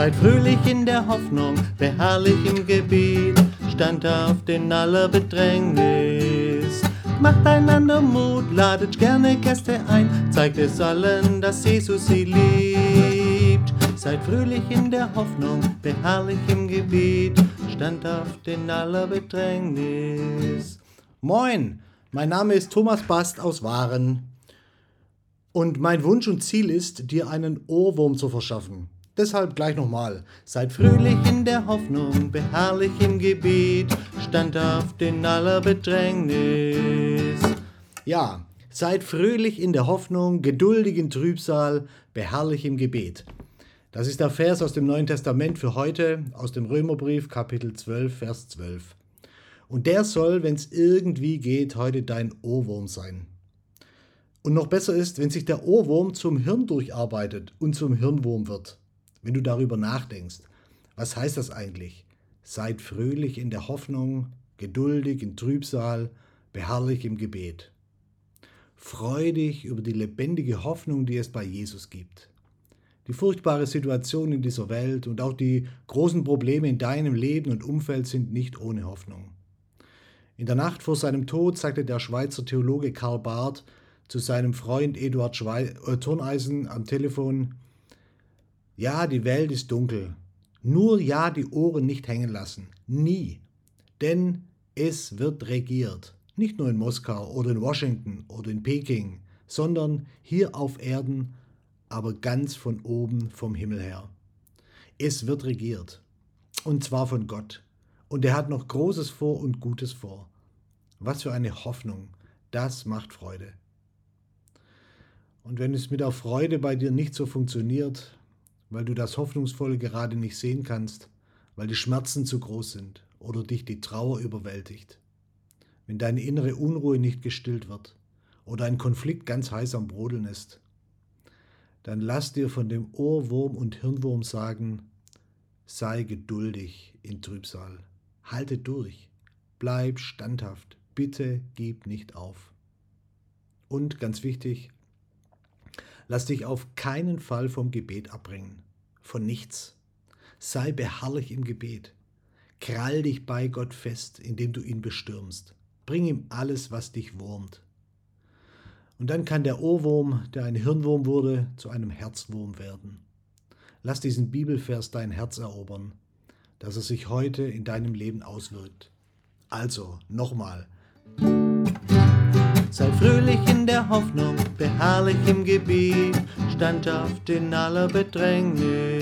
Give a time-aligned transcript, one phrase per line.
[0.00, 3.38] Seid fröhlich in der Hoffnung, beharrlich im Gebet,
[3.70, 6.80] standhaft in aller Bedrängnis.
[7.20, 13.74] Macht einander Mut, ladet gerne Gäste ein, zeigt es allen, dass Jesus sie liebt.
[13.94, 17.38] Seid fröhlich in der Hoffnung, beharrlich im Gebet,
[17.70, 20.78] standhaft in aller Bedrängnis.
[21.20, 21.80] Moin,
[22.10, 24.30] mein Name ist Thomas Bast aus Waren.
[25.52, 28.88] Und mein Wunsch und Ziel ist, dir einen Ohrwurm zu verschaffen.
[29.20, 30.24] Deshalb gleich nochmal.
[30.46, 37.38] Seid fröhlich in der Hoffnung, beharrlich im Gebet, standhaft in aller Bedrängnis.
[38.06, 43.26] Ja, seid fröhlich in der Hoffnung, geduldig in Trübsal, beharrlich im Gebet.
[43.92, 48.14] Das ist der Vers aus dem Neuen Testament für heute, aus dem Römerbrief, Kapitel 12,
[48.20, 48.96] Vers 12.
[49.68, 53.26] Und der soll, wenn es irgendwie geht, heute dein Ohrwurm sein.
[54.42, 58.79] Und noch besser ist, wenn sich der Ohrwurm zum Hirn durcharbeitet und zum Hirnwurm wird
[59.22, 60.40] wenn du darüber nachdenkst.
[60.96, 62.04] Was heißt das eigentlich?
[62.42, 66.10] Seid fröhlich in der Hoffnung, geduldig in Trübsal,
[66.52, 67.70] beharrlich im Gebet.
[68.76, 72.28] Freu dich über die lebendige Hoffnung, die es bei Jesus gibt.
[73.06, 77.64] Die furchtbare Situation in dieser Welt und auch die großen Probleme in deinem Leben und
[77.64, 79.30] Umfeld sind nicht ohne Hoffnung.
[80.36, 83.64] In der Nacht vor seinem Tod sagte der Schweizer Theologe Karl Barth
[84.08, 87.56] zu seinem Freund Eduard Schwei äh, Turneisen am Telefon,
[88.80, 90.16] ja, die Welt ist dunkel.
[90.62, 92.68] Nur ja die Ohren nicht hängen lassen.
[92.86, 93.40] Nie.
[94.00, 96.14] Denn es wird regiert.
[96.34, 101.34] Nicht nur in Moskau oder in Washington oder in Peking, sondern hier auf Erden,
[101.90, 104.08] aber ganz von oben vom Himmel her.
[104.96, 106.02] Es wird regiert.
[106.64, 107.62] Und zwar von Gott.
[108.08, 110.30] Und er hat noch Großes vor und Gutes vor.
[111.00, 112.08] Was für eine Hoffnung.
[112.50, 113.52] Das macht Freude.
[115.42, 118.16] Und wenn es mit der Freude bei dir nicht so funktioniert,
[118.70, 121.08] weil du das Hoffnungsvolle gerade nicht sehen kannst,
[121.56, 124.98] weil die Schmerzen zu groß sind oder dich die Trauer überwältigt.
[125.86, 127.96] Wenn deine innere Unruhe nicht gestillt wird
[128.44, 130.60] oder ein Konflikt ganz heiß am Brodeln ist,
[131.82, 134.82] dann lass dir von dem Ohrwurm und Hirnwurm sagen,
[135.66, 137.78] sei geduldig in Trübsal,
[138.22, 139.08] halte durch,
[139.58, 142.52] bleib standhaft, bitte gib nicht auf.
[143.68, 144.70] Und ganz wichtig,
[146.10, 148.64] Lass dich auf keinen Fall vom Gebet abbringen.
[149.00, 149.76] Von nichts.
[150.40, 151.94] Sei beharrlich im Gebet.
[152.60, 155.54] Krall dich bei Gott fest, indem du ihn bestürmst.
[155.86, 157.62] Bring ihm alles, was dich wurmt.
[158.98, 162.98] Und dann kann der Ohrwurm, der ein Hirnwurm wurde, zu einem Herzwurm werden.
[163.84, 165.92] Lass diesen Bibelvers dein Herz erobern,
[166.58, 168.90] dass er sich heute in deinem Leben auswirkt.
[169.48, 170.66] Also, nochmal.
[173.80, 176.14] Der Hoffnung, beharrlich im Gebet,
[176.54, 178.99] standhaft in aller Bedrängnis.